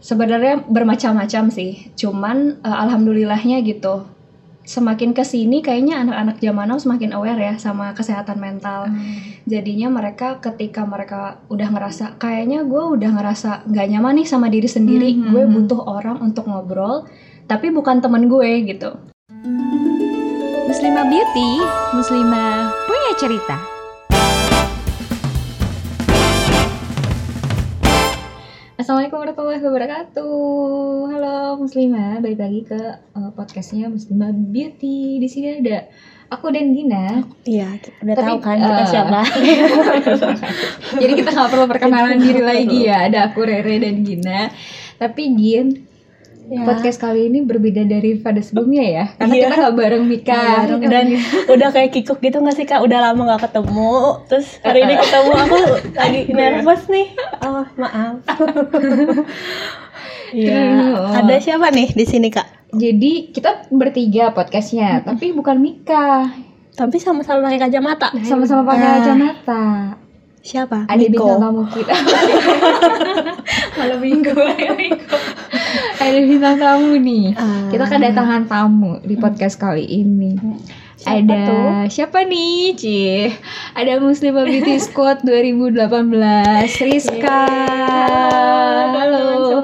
sebenarnya 0.00 0.64
bermacam-macam 0.66 1.50
sih. 1.52 1.92
Cuman 1.96 2.60
uh, 2.62 2.76
alhamdulillahnya 2.86 3.62
gitu. 3.64 4.06
Semakin 4.66 5.14
ke 5.14 5.22
sini 5.22 5.62
kayaknya 5.62 6.02
anak-anak 6.02 6.42
zaman 6.42 6.66
now 6.66 6.78
semakin 6.78 7.14
aware 7.14 7.38
ya 7.38 7.54
sama 7.54 7.94
kesehatan 7.94 8.42
mental. 8.42 8.90
Hmm. 8.90 9.38
Jadinya 9.46 9.86
mereka 9.94 10.42
ketika 10.42 10.82
mereka 10.82 11.38
udah 11.46 11.70
ngerasa 11.70 12.18
kayaknya 12.18 12.66
gue 12.66 12.82
udah 12.98 13.10
ngerasa 13.14 13.62
nggak 13.70 13.86
nyaman 13.94 14.18
nih 14.18 14.26
sama 14.26 14.50
diri 14.50 14.66
sendiri, 14.66 15.14
Hmm, 15.14 15.30
gue 15.30 15.42
hmm, 15.46 15.54
butuh 15.54 15.80
orang 15.86 16.18
untuk 16.18 16.50
ngobrol, 16.50 17.06
tapi 17.46 17.70
bukan 17.70 18.02
temen 18.02 18.26
gue 18.26 18.50
gitu. 18.66 18.90
Muslimah 20.66 21.06
Beauty, 21.06 21.50
Muslimah 21.94 22.74
punya 22.90 23.12
cerita. 23.22 23.75
Assalamualaikum 28.86 29.18
warahmatullahi 29.18 29.62
wabarakatuh. 29.66 30.38
Halo 31.10 31.58
Muslimah, 31.58 32.22
balik 32.22 32.38
lagi 32.38 32.60
ke 32.70 32.78
uh, 33.18 33.34
podcastnya 33.34 33.90
Muslimah 33.90 34.30
Beauty. 34.30 35.18
Di 35.18 35.26
sini 35.26 35.58
ada 35.58 35.90
aku 36.30 36.54
dan 36.54 36.70
Gina. 36.70 37.26
Iya, 37.42 37.82
udah 37.82 38.14
Tapi, 38.14 38.28
tahu 38.30 38.38
kan 38.38 38.56
kita 38.62 38.78
eh, 38.78 38.86
siapa. 38.86 39.20
Jadi 41.02 41.12
kita 41.18 41.30
nggak 41.34 41.50
perlu 41.50 41.66
perkenalan 41.66 42.14
diri 42.14 42.42
lagi 42.54 42.78
ya. 42.86 43.10
Ada 43.10 43.34
aku 43.34 43.42
Rere 43.42 43.74
dan 43.82 44.06
Gina. 44.06 44.54
Tapi 45.02 45.22
Gin, 45.34 45.66
Ya. 46.46 46.62
podcast 46.62 46.98
kali 46.98 47.26
ini 47.26 47.42
berbeda 47.42 47.82
daripada 47.82 48.38
sebelumnya 48.38 48.84
ya. 48.84 49.04
Karena 49.12 49.34
Iya. 49.34 49.42
kita 49.42 49.54
nggak 49.58 49.74
bareng 49.76 50.04
Mika. 50.04 50.42
Bareng. 50.62 50.80
Dan 50.80 51.06
udah 51.48 51.68
kayak 51.70 51.90
kikuk 51.90 52.18
gitu 52.20 52.38
gak 52.38 52.54
sih 52.54 52.62
kak? 52.62 52.78
Udah 52.78 53.02
lama 53.02 53.26
gak 53.28 53.50
ketemu. 53.50 53.94
Terus 54.26 54.46
hari 54.60 54.80
ini 54.80 54.94
ketemu 54.94 55.32
aku 55.34 55.56
lagi 55.92 56.20
nervous 56.30 56.82
nih. 56.86 57.06
Oh 57.40 57.66
maaf. 57.74 58.22
Iya. 60.28 60.58
Ada 61.16 61.38
siapa 61.40 61.70
nih 61.70 61.90
di 61.92 62.02
sini 62.02 62.28
kak? 62.28 62.46
Jadi 62.72 63.30
kita 63.30 63.70
bertiga 63.70 64.30
podcastnya, 64.30 64.98
tapi 65.00 65.30
bukan 65.30 65.54
Mika. 65.56 66.26
Tapi 66.74 66.98
sama-sama 66.98 67.46
pakai 67.46 67.62
kacamata. 67.62 68.10
Sama-sama 68.20 68.66
pakai 68.66 68.84
Ah. 68.84 68.94
kacamata. 69.00 69.64
Siapa? 70.42 70.86
ada 70.86 70.98
Miko. 71.00 71.26
bintang 71.26 71.42
tamu 71.42 71.62
kita 71.66 71.90
malam 73.78 73.98
minggu 73.98 74.30
minggu 74.76 75.16
ada 75.96 76.18
bintang 76.20 76.56
tamu 76.60 76.92
nih. 77.00 77.32
Ah. 77.36 77.68
kita 77.72 77.84
kedatangan 77.88 78.42
tamu 78.48 79.00
di 79.00 79.16
podcast 79.16 79.56
kali 79.56 79.84
ini. 79.84 80.36
Siapa 80.96 81.22
ada 81.22 81.36
tuh? 81.44 81.68
siapa 81.92 82.18
nih 82.24 82.72
Ci 82.72 83.28
ada 83.76 84.00
Muslimah 84.00 84.48
Beauty 84.48 84.80
Squad 84.84 85.22
2018 85.28 85.84
Rizka. 86.88 87.44
Halo 88.96 89.60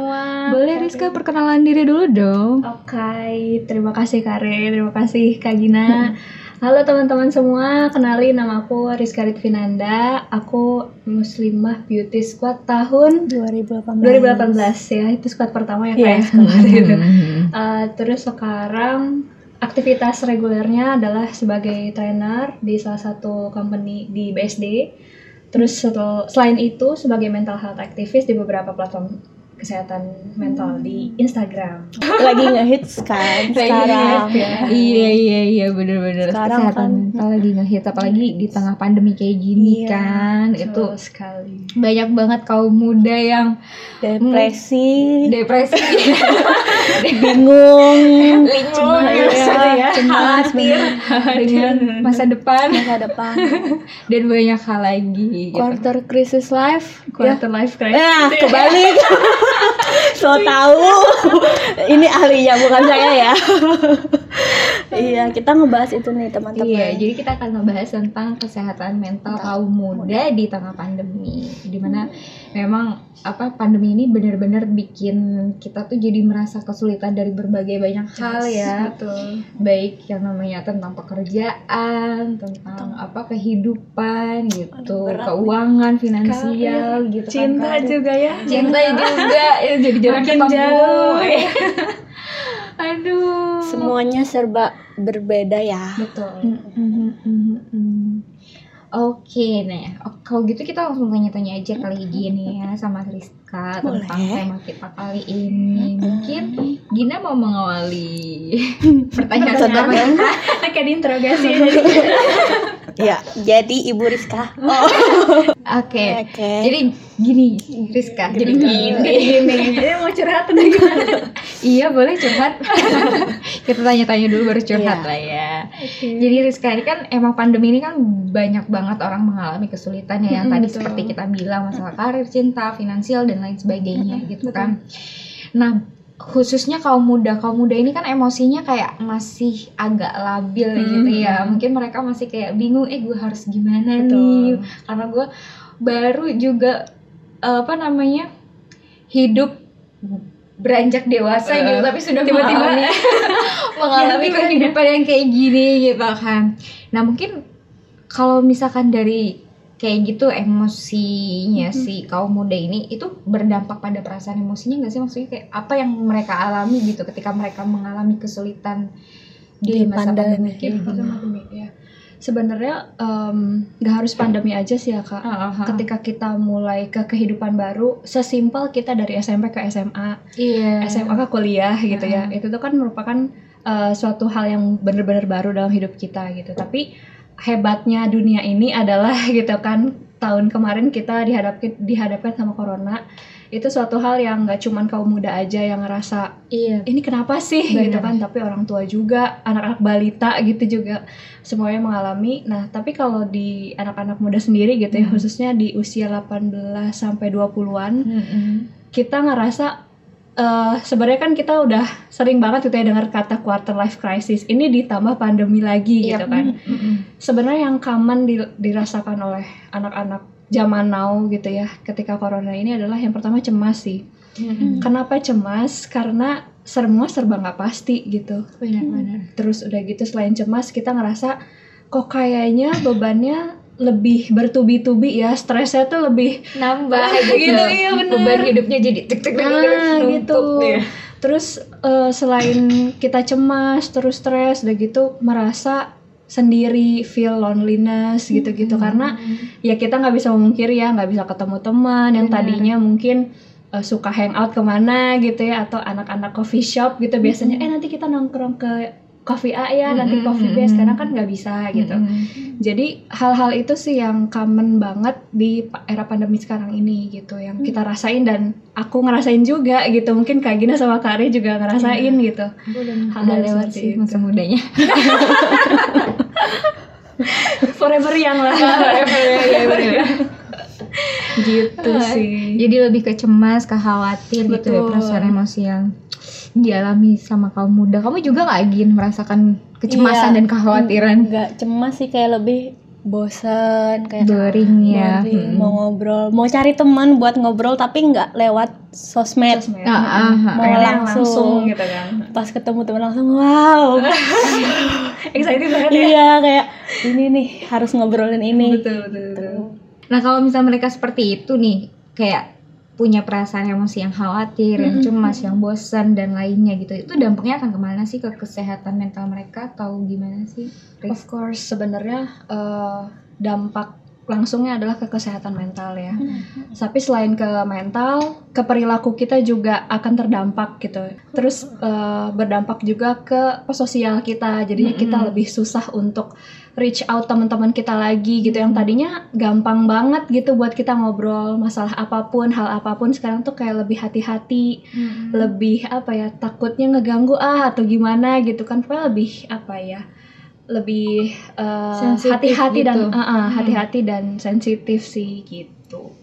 boleh 0.53 0.77
Rizka 0.85 1.09
perkenalan 1.09 1.65
diri 1.65 1.89
dulu 1.89 2.05
dong. 2.13 2.57
Oke 2.69 3.65
terima 3.65 3.97
kasih 3.97 4.21
Kare 4.21 4.71
terima 4.71 4.93
kasih 4.93 5.41
Kak 5.41 5.57
Gina 5.57 6.13
Halo 6.63 6.87
teman-teman 6.87 7.27
semua, 7.27 7.91
kenalin 7.91 8.39
nama 8.39 8.63
aku 8.63 8.87
Rizka 8.95 9.27
Ritvinanda. 9.27 10.31
Aku 10.31 10.87
Muslimah 11.03 11.83
Beauty 11.91 12.23
Squad 12.23 12.63
tahun 12.63 13.27
2018. 13.27 13.99
2018 13.99 14.95
ya, 14.95 15.07
itu 15.11 15.27
squad 15.27 15.51
pertama 15.51 15.91
ya 15.91 15.99
Iya. 15.99 16.07
kayak 16.07 16.25
kemarin. 16.31 16.85
Eh, 17.53 17.85
terus 17.99 18.25
sekarang 18.25 19.27
aktivitas 19.59 20.23
regulernya 20.25 20.97
adalah 20.97 21.29
sebagai 21.35 21.93
trainer 21.93 22.57
di 22.63 22.79
salah 22.79 22.97
satu 22.97 23.51
company 23.51 24.07
di 24.09 24.31
BSD. 24.31 24.65
Terus 25.51 25.77
setel- 25.77 26.31
selain 26.31 26.57
itu 26.57 26.95
sebagai 26.95 27.29
mental 27.29 27.59
health 27.59 27.77
activist 27.77 28.25
di 28.25 28.33
beberapa 28.33 28.73
platform 28.73 29.21
kesehatan 29.63 30.03
mental 30.35 30.77
di 30.77 31.15
Instagram. 31.17 31.87
Lagi 32.27 32.45
ngehits 32.45 32.99
kan 33.01 33.49
sekarang. 33.49 34.27
ya. 34.29 34.67
Iya 34.67 35.09
iya 35.13 35.41
iya 35.47 35.67
bener-bener 35.71 36.29
Sekarang 36.29 36.67
kesehatan 36.67 36.75
kan- 36.75 36.91
mental 37.09 37.27
lagi 37.31 37.51
ngehits 37.55 37.87
apalagi 37.87 38.27
di 38.35 38.47
tengah 38.47 38.75
pandemi 38.75 39.13
kayak 39.13 39.39
gini 39.39 39.75
Iya, 39.81 39.89
kan. 39.89 40.47
Itu 40.53 40.85
sekali. 40.97 41.71
banyak 41.73 42.09
banget 42.11 42.41
kaum 42.43 42.73
muda 42.73 43.15
yang 43.15 43.49
Depresi, 43.99 45.31
depresi 45.31 45.79
bingung, 47.23 48.47
cemas 48.75 49.07
Iya, 49.07 49.63
ya, 49.73 49.89
cemas, 49.95 50.47
khawatir 50.51 50.79
dengan 51.39 51.77
masa 52.03 52.25
depan 52.25 52.67
masa 52.69 52.99
depan. 52.99 53.35
dan 54.07 54.23
banyak 54.27 54.59
hal 54.61 54.81
lagi 54.81 55.27
gitu. 55.31 55.55
Quarter 55.55 56.03
crisis 56.03 56.51
life. 56.51 57.07
Quarter 57.11 57.47
life 57.49 57.77
crisis. 57.77 57.95
Nah, 57.95 58.27
kebalik. 58.33 58.97
So 60.21 60.37
tahu. 60.41 60.89
Ini 61.89 62.07
ahlinya 62.07 62.55
bukan 62.61 62.83
saya 62.87 63.11
ya. 63.17 63.33
iya, 64.93 65.23
kita 65.33 65.57
ngebahas 65.57 65.91
itu 65.97 66.09
nih 66.13 66.29
teman-teman. 66.31 66.69
Iya, 66.69 66.87
jadi 66.97 67.13
kita 67.17 67.31
akan 67.41 67.51
membahas 67.63 67.89
tentang 67.91 68.37
kesehatan 68.39 69.01
mental 69.01 69.37
kaum 69.41 69.69
muda 69.69 70.31
di 70.31 70.45
tengah 70.47 70.73
pandemi. 70.77 71.49
Di 71.65 71.79
mana 71.81 72.09
memang 72.53 73.01
apa 73.23 73.55
pandemi 73.55 73.95
ini 73.95 74.11
benar-benar 74.11 74.67
bikin 74.67 75.17
kita 75.63 75.87
tuh 75.87 75.95
jadi 75.95 76.21
merasa 76.27 76.59
kesulitan 76.59 77.15
dari 77.15 77.31
berbagai 77.31 77.79
banyak 77.79 78.07
hal 78.19 78.43
ya. 78.45 78.93
Betul. 78.93 79.47
Baik 79.63 80.05
yang 80.11 80.27
namanya 80.27 80.67
tentang 80.67 80.93
pekerjaan, 80.93 82.37
tentang 82.37 82.89
apa 82.99 83.31
kehidupan 83.31 84.51
gitu, 84.51 85.07
Aduh, 85.07 85.23
keuangan, 85.23 85.95
finansial 86.03 87.09
gitu 87.09 87.29
kan. 87.31 87.33
Cinta 87.33 87.71
karir. 87.79 87.87
juga 87.89 88.13
ya. 88.13 88.35
Cinta 88.45 88.79
juga 88.91 89.47
ya 89.63 89.75
jadi 89.79 89.99
jalan 90.03 90.21
Makin 90.23 90.39
ketemu. 90.39 90.51
jauh. 90.51 91.15
Aduh. 92.93 93.63
Semuanya 93.63 94.23
serba 94.27 94.75
berbeda 94.99 95.63
ya. 95.63 95.95
Betul. 95.95 96.59
Oke, 98.95 99.41
nah 99.69 99.83
o- 100.07 100.21
kalau 100.27 100.41
gitu 100.51 100.61
kita 100.69 100.81
langsung 100.87 101.09
tanya-tanya 101.13 101.51
aja 101.59 101.73
kali 101.83 101.97
gini 102.15 102.41
ya 102.61 102.65
sama 102.83 102.99
Rizka 103.13 103.42
tentang 103.53 103.85
Boleh. 103.85 104.09
tema 104.33 104.57
kita 104.65 104.89
kali 104.97 105.23
ini. 105.29 106.01
Mungkin 106.01 106.43
Gina 106.89 107.21
mau 107.21 107.37
mengawali 107.37 108.57
pertanyaan 109.17 109.57
Tentang 109.61 109.87
pertama. 109.93 110.29
Akan 110.65 110.83
diinterogasi. 110.83 111.51
Iya, 112.97 113.21
jadi 113.49 113.77
Ibu 113.93 114.05
Rizka. 114.09 114.57
Oke. 115.81 116.07
Oke. 116.25 116.53
Jadi 116.65 116.79
gini, 117.17 117.49
Rizka. 117.89 118.33
Jadi 118.33 118.53
gini. 118.57 118.97
Ini 118.97 119.77
ini 119.77 119.93
mau 119.97 120.09
curhat 120.09 120.49
atau 120.49 120.57
gimana? 120.57 121.29
iya, 121.61 121.87
boleh 121.89 122.17
curhat. 122.17 122.57
kita 123.63 123.81
tanya-tanya 123.81 124.27
dulu 124.29 124.43
baru 124.49 124.61
curhat 124.61 124.99
Iya. 124.99 125.07
lah 125.07 125.21
ya. 125.21 125.51
Jadi 126.01 126.37
Rizka 126.43 126.73
ini 126.73 126.83
kan 126.83 127.05
emang 127.09 127.33
pandemi 127.33 127.69
ini 127.69 127.81
kan 127.81 128.01
banyak 128.33 128.65
banget 128.67 128.99
orang 129.01 129.23
mengalami 129.25 129.69
kesulitan 129.69 130.25
ya 130.25 130.41
yang 130.41 130.49
Mm-mm, 130.49 130.57
tadi 130.57 130.67
betul. 130.67 130.77
seperti 130.81 131.01
kita 131.07 131.25
bilang 131.29 131.69
masalah 131.69 131.93
karir, 131.95 132.25
cinta, 132.27 132.73
finansial 132.73 133.25
dan 133.25 133.42
lain 133.43 133.59
sebagainya 133.59 134.23
gitu 134.31 134.55
kan. 134.55 134.79
Nah, 135.53 135.83
khususnya 136.17 136.79
kaum 136.79 137.03
muda, 137.03 137.43
kaum 137.43 137.59
muda 137.59 137.75
ini 137.75 137.91
kan 137.91 138.07
emosinya 138.07 138.63
kayak 138.63 139.03
masih 139.03 139.67
agak 139.75 140.15
labil 140.15 140.71
gitu 140.79 141.11
ya. 141.11 141.43
Mungkin 141.45 141.75
mereka 141.75 141.99
masih 142.01 142.31
kayak 142.31 142.55
bingung, 142.55 142.87
eh 142.87 143.03
gue 143.03 143.17
harus 143.19 143.51
gimana 143.51 144.07
nih? 144.07 144.63
Karena 144.87 145.05
gue 145.11 145.27
baru 145.83 146.31
juga 146.39 146.87
eh, 147.43 147.59
apa 147.67 147.75
namanya 147.75 148.31
hidup 149.11 149.59
beranjak 150.63 151.11
dewasa 151.11 151.59
Eh, 151.59 151.67
gitu, 151.67 151.81
tapi 151.83 151.99
sudah 151.99 152.23
tiba-tiba 152.23 152.55
mengalami 152.55 152.87
mengalami 153.83 154.27
Ganti 154.31 154.39
kehidupan 154.39 154.85
yang 154.87 155.05
kayak 155.05 155.27
gini 155.27 155.67
gitu 155.91 156.09
kan. 156.23 156.55
Nah 156.95 157.03
mungkin 157.03 157.43
kalau 158.07 158.39
misalkan 158.45 158.95
dari 158.95 159.42
kayak 159.83 160.15
gitu 160.15 160.31
emosinya 160.31 161.75
si 161.75 162.07
kaum 162.07 162.31
muda 162.39 162.55
ini 162.55 162.87
itu 162.87 163.19
berdampak 163.27 163.83
pada 163.83 163.99
perasaan 163.99 164.39
emosinya 164.39 164.87
nggak 164.87 164.93
sih 164.95 165.01
maksudnya 165.03 165.29
kayak 165.29 165.47
apa 165.51 165.73
yang 165.75 165.91
mereka 166.07 166.39
alami 166.39 166.79
gitu 166.87 167.03
ketika 167.03 167.35
mereka 167.35 167.67
mengalami 167.67 168.15
kesulitan 168.15 168.95
di, 169.59 169.83
Di 169.83 169.91
masa 169.91 170.15
pandemi 170.15 170.55
pandemi. 170.55 170.59
gini. 170.59 170.79
pandemi 170.79 171.43
ya. 171.51 171.69
Sebenarnya 172.23 172.95
nggak 173.83 173.95
harus 173.99 174.15
pandemi 174.15 174.55
aja 174.55 174.79
sih 174.79 174.95
ya 174.95 175.03
kak. 175.03 175.23
Ah, 175.23 175.51
ah. 175.51 175.67
Ketika 175.67 175.99
kita 175.99 176.39
mulai 176.39 176.87
ke 176.87 177.03
kehidupan 177.03 177.59
baru, 177.59 177.99
sesimpel 178.07 178.71
kita 178.71 178.95
dari 178.95 179.19
SMP 179.19 179.51
ke 179.51 179.59
SMA, 179.67 180.23
iya 180.39 180.87
SMA 180.87 181.15
ke 181.19 181.27
kuliah 181.27 181.75
gitu 181.83 182.07
ya, 182.07 182.31
Ah. 182.31 182.35
itu 182.35 182.47
tuh 182.47 182.63
kan 182.63 182.79
merupakan 182.79 183.27
eh, 183.63 183.93
suatu 183.95 184.27
hal 184.27 184.51
yang 184.51 184.63
benar-benar 184.79 185.27
baru 185.27 185.51
dalam 185.55 185.71
hidup 185.71 185.95
kita 185.95 186.31
gitu. 186.35 186.55
Tapi 186.55 186.95
hebatnya 187.43 188.07
dunia 188.07 188.41
ini 188.41 188.71
adalah 188.71 189.15
gitu 189.37 189.59
kan, 189.59 189.93
tahun 190.23 190.49
kemarin 190.49 190.95
kita 190.95 191.27
dihadapkan 191.27 191.75
dihadapkan 191.83 192.33
sama 192.39 192.55
corona, 192.55 193.03
itu 193.53 193.69
suatu 193.69 194.01
hal 194.01 194.17
yang 194.17 194.49
nggak 194.49 194.65
cuman 194.65 194.89
kaum 194.89 195.13
muda 195.13 195.37
aja 195.37 195.61
yang 195.61 195.85
ngerasa 195.85 196.41
iya 196.49 196.81
ini 196.89 197.05
kenapa 197.05 197.37
sih 197.37 197.61
Benar. 197.77 197.85
gitu 197.85 197.99
kan 198.01 198.15
tapi 198.17 198.39
orang 198.41 198.65
tua 198.65 198.81
juga 198.89 199.45
anak-anak 199.45 199.77
balita 199.85 200.41
gitu 200.41 200.81
juga 200.81 201.05
semuanya 201.45 201.85
mengalami 201.85 202.41
nah 202.49 202.73
tapi 202.73 202.97
kalau 202.97 203.29
di 203.29 203.77
anak-anak 203.77 204.17
muda 204.25 204.41
sendiri 204.41 204.81
gitu 204.81 204.97
ya 204.97 205.05
Hmm. 205.05 205.13
khususnya 205.13 205.53
di 205.53 205.77
usia 205.77 206.09
18 206.09 206.97
sampai 206.97 207.29
20-an 207.29 207.95
Mm-mm. 208.01 208.53
kita 208.89 209.21
ngerasa 209.21 209.85
uh, 210.37 210.75
sebenarnya 210.81 211.21
kan 211.21 211.33
kita 211.37 211.65
udah 211.65 211.85
sering 212.09 212.41
banget 212.41 212.69
gitu 212.69 212.77
ya 212.81 212.85
dengar 212.89 213.09
kata 213.13 213.41
quarter 213.41 213.77
life 213.77 214.01
crisis. 214.01 214.45
Ini 214.49 214.69
ditambah 214.73 215.21
pandemi 215.21 215.61
lagi 215.61 216.09
yep. 216.09 216.11
gitu 216.21 216.27
kan. 216.29 216.47
Mm 216.57 216.77
-hmm. 216.77 216.95
Sebenarnya 217.21 217.61
yang 217.69 217.77
common 217.83 218.25
di, 218.25 218.37
dirasakan 218.39 219.19
oleh 219.21 219.47
anak-anak 219.73 220.23
zaman 220.53 220.93
now 220.93 221.17
gitu 221.33 221.49
ya 221.49 221.65
ketika 221.81 222.21
corona 222.21 222.53
ini 222.53 222.77
adalah 222.77 223.01
yang 223.01 223.13
pertama 223.13 223.41
cemas 223.41 223.85
sih. 223.85 224.05
Mm 224.37 224.53
-hmm. 224.53 224.73
Kenapa 224.81 225.21
cemas? 225.21 225.89
Karena 225.89 226.49
semua 226.63 227.11
serba 227.11 227.43
nggak 227.43 227.59
pasti 227.59 228.07
gitu. 228.07 228.47
Benar-benar. 228.61 229.35
Terus 229.35 229.67
udah 229.67 229.81
gitu 229.83 230.05
selain 230.07 230.33
cemas 230.33 230.71
kita 230.71 230.95
ngerasa 230.95 231.43
kok 231.93 232.09
kayaknya 232.09 232.73
bebannya 232.81 233.62
lebih 233.83 234.31
bertubi-tubi 234.31 235.19
ya 235.19 235.35
stresnya 235.35 235.91
tuh 235.91 236.07
lebih 236.07 236.47
nambah 236.55 237.09
gitu, 237.27 237.35
gitu 237.35 237.65
iya 237.67 237.91
bener 237.99 238.19
beban 238.23 238.41
hidupnya 238.47 238.79
jadi 238.79 239.01
tek 239.11 239.21
tek 239.21 239.35
nah, 239.35 239.99
gitu 240.07 240.63
ya. 240.63 240.81
terus 241.19 241.59
uh, 241.83 242.15
selain 242.15 242.95
kita 243.03 243.27
cemas 243.27 243.91
terus 243.91 244.23
stres 244.23 244.63
udah 244.63 244.77
gitu 244.79 245.03
merasa 245.19 245.99
sendiri 246.33 247.05
feel 247.05 247.37
loneliness 247.37 248.33
gitu-gitu 248.33 248.81
hmm. 248.81 248.83
karena 248.83 249.21
ya 249.61 249.77
kita 249.77 250.01
nggak 250.01 250.17
bisa 250.17 250.33
memungkiri 250.33 250.81
ya 250.81 250.89
nggak 250.97 251.11
bisa 251.13 251.25
ketemu 251.29 251.57
teman 251.61 252.11
yang 252.17 252.29
tadinya 252.33 252.81
mungkin 252.81 253.37
uh, 253.69 253.85
suka 253.85 254.09
hangout 254.09 254.57
ke 254.57 254.63
mana 254.65 255.21
gitu 255.21 255.45
ya 255.45 255.69
atau 255.69 255.77
anak-anak 255.77 256.33
coffee 256.33 256.65
shop 256.65 256.97
gitu 257.05 257.21
biasanya 257.21 257.61
hmm. 257.61 257.65
eh 257.65 257.69
nanti 257.69 257.87
kita 257.93 258.09
nongkrong 258.09 258.57
ke 258.57 259.02
coffee 259.23 259.55
A 259.55 259.71
ya, 259.71 259.95
nanti 259.95 260.19
coffee 260.23 260.51
B 260.51 260.67
sekarang 260.67 260.99
kan 260.99 261.09
nggak 261.15 261.31
bisa 261.31 261.71
gitu. 261.71 261.95
Jadi 262.63 263.07
hal-hal 263.11 263.51
itu 263.55 263.75
sih 263.79 263.99
yang 264.03 264.27
common 264.31 264.83
banget 264.83 265.19
di 265.31 265.67
era 265.87 266.07
pandemi 266.07 266.39
sekarang 266.43 266.75
ini 266.75 267.11
gitu, 267.11 267.39
yang 267.39 267.63
kita 267.63 267.87
rasain 267.87 268.27
dan 268.27 268.55
aku 268.75 269.03
ngerasain 269.03 269.47
juga 269.47 269.87
gitu. 269.91 270.11
Mungkin 270.15 270.43
Kak 270.43 270.59
Gina 270.59 270.75
sama 270.75 270.99
Kak 270.99 271.23
juga 271.31 271.59
ngerasain 271.59 272.15
yeah. 272.19 272.27
gitu. 272.29 272.47
Hal-hal 273.15 273.39
lewat 273.47 273.71
sih 273.71 273.95
masa 273.95 274.19
mudanya. 274.19 274.59
Forever 277.79 278.15
yang 278.19 278.39
lah. 278.41 278.57
Forever 279.13 279.81
ya, 279.81 280.05
gitu 281.49 281.91
sih. 282.13 282.59
Jadi 282.59 282.77
lebih 282.91 283.03
ke 283.07 283.13
cemas, 283.17 283.65
khawatir 283.65 284.49
gitu 284.49 284.69
ya 284.69 284.81
perasaan 284.85 285.25
emosi 285.31 285.61
yang 285.65 285.95
dialami 286.53 287.17
sama 287.17 287.53
kaum 287.53 287.73
muda. 287.73 288.01
Kamu 288.05 288.21
juga 288.21 288.45
nggak 288.45 288.63
Gin 288.73 288.91
merasakan 288.93 289.41
kecemasan 289.81 290.33
iya, 290.33 290.37
dan 290.41 290.47
kekhawatiran? 290.49 291.17
Enggak 291.29 291.49
cemas 291.61 291.97
sih 291.99 292.09
kayak 292.13 292.41
lebih 292.41 292.83
bosan 293.03 294.07
kayak 294.07 294.31
boring 294.31 294.95
ya 294.95 295.27
boring, 295.27 295.51
hmm. 295.51 295.59
mau 295.59 295.71
ngobrol 295.75 296.31
mau 296.31 296.47
cari 296.47 296.71
teman 296.79 297.19
buat 297.19 297.35
ngobrol 297.35 297.75
tapi 297.75 298.15
nggak 298.15 298.31
lewat 298.39 298.71
sosmed, 298.95 299.59
sosmed. 299.59 299.83
Ah, 299.83 299.99
ah, 299.99 300.31
ah, 300.31 300.55
mau 300.55 300.71
langsung, 300.79 301.27
langsung 301.27 301.53
gitu 301.67 301.83
kan 301.83 302.31
pas 302.31 302.47
ketemu 302.47 302.81
teman 302.87 303.03
langsung 303.11 303.27
wow 303.35 303.99
excited 305.37 305.67
banget 305.67 305.91
ya 305.91 305.99
iya 305.99 306.29
kayak 306.39 306.67
ini 307.11 307.23
nih 307.27 307.47
harus 307.67 307.91
ngobrolin 307.91 308.39
ini 308.39 308.79
betul 308.79 309.11
betul, 309.11 309.27
betul. 309.35 309.55
nah 310.07 310.19
kalau 310.23 310.39
misalnya 310.39 310.71
mereka 310.71 310.87
seperti 310.87 311.43
itu 311.43 311.59
nih 311.59 311.91
kayak 312.15 312.62
punya 313.03 313.27
perasaan 313.27 313.67
emosi 313.67 314.07
yang 314.07 314.15
khawatir, 314.15 314.79
mm 314.79 314.79
-hmm. 314.79 314.87
yang 314.87 314.99
cemas, 315.03 315.39
yang 315.43 315.59
bosan 315.59 316.15
dan 316.15 316.39
lainnya 316.39 316.79
gitu. 316.79 316.95
Itu 316.95 317.19
dampaknya 317.19 317.59
akan 317.59 317.75
ke 317.75 317.81
mana 317.83 318.07
sih 318.07 318.23
ke 318.23 318.31
kesehatan 318.39 318.95
mental 318.95 319.27
mereka 319.27 319.75
atau 319.75 319.99
gimana 320.07 320.47
sih? 320.47 320.71
Of 321.03 321.27
course 321.27 321.67
sebenarnya 321.67 322.47
uh, 322.47 323.11
dampak 323.43 323.99
langsungnya 324.23 324.79
adalah 324.79 324.95
ke 325.03 325.11
kesehatan 325.11 325.51
mental 325.59 325.99
ya. 325.99 326.15
Mm-hmm. 326.15 326.79
Tapi 326.79 326.99
selain 327.03 327.35
ke 327.35 327.51
mental, 327.67 328.39
ke 328.55 328.63
perilaku 328.63 329.19
kita 329.19 329.43
juga 329.43 329.83
akan 329.91 330.13
terdampak 330.15 330.79
gitu. 330.79 331.03
Terus 331.35 331.67
uh, 331.83 332.31
berdampak 332.31 332.87
juga 332.87 333.19
ke 333.19 333.67
sosial 333.75 334.23
kita. 334.23 334.63
Jadinya 334.63 334.95
mm-hmm. 334.95 335.11
kita 335.11 335.19
lebih 335.27 335.47
susah 335.51 335.91
untuk 335.91 336.39
reach 336.73 337.05
out 337.09 337.29
teman-teman 337.29 337.71
kita 337.71 337.93
lagi 337.93 338.41
gitu. 338.41 338.57
Yang 338.57 338.73
tadinya 338.77 339.11
gampang 339.37 339.85
banget 339.85 340.29
gitu 340.33 340.57
buat 340.57 340.73
kita 340.73 340.97
ngobrol 340.97 341.61
masalah 341.61 341.93
apa 341.95 342.33
pun 342.33 342.49
hal 342.53 342.81
apa 342.81 342.97
pun 342.97 343.13
sekarang 343.13 343.45
tuh 343.45 343.53
kayak 343.53 343.85
lebih 343.87 344.01
hati-hati 344.01 344.85
hmm. 344.89 345.37
lebih 345.37 345.85
apa 345.89 346.11
ya 346.17 346.29
takutnya 346.33 346.99
ngeganggu 346.99 347.37
ah 347.37 347.69
atau 347.73 347.85
gimana? 347.85 348.41
gitu 348.41 348.65
kan. 348.65 348.81
Pokoknya 348.81 349.13
lebih 349.13 349.31
apa 349.53 349.77
ya 349.79 350.03
lebih 350.71 351.37
uh, 351.59 352.17
hati-hati 352.17 352.81
gitu. 352.81 352.89
dan 352.89 353.11
uh, 353.13 353.19
uh, 353.19 353.47
hati-hati 353.51 354.01
dan 354.07 354.39
sensitif 354.41 355.05
sih 355.05 355.45
gitu 355.45 356.23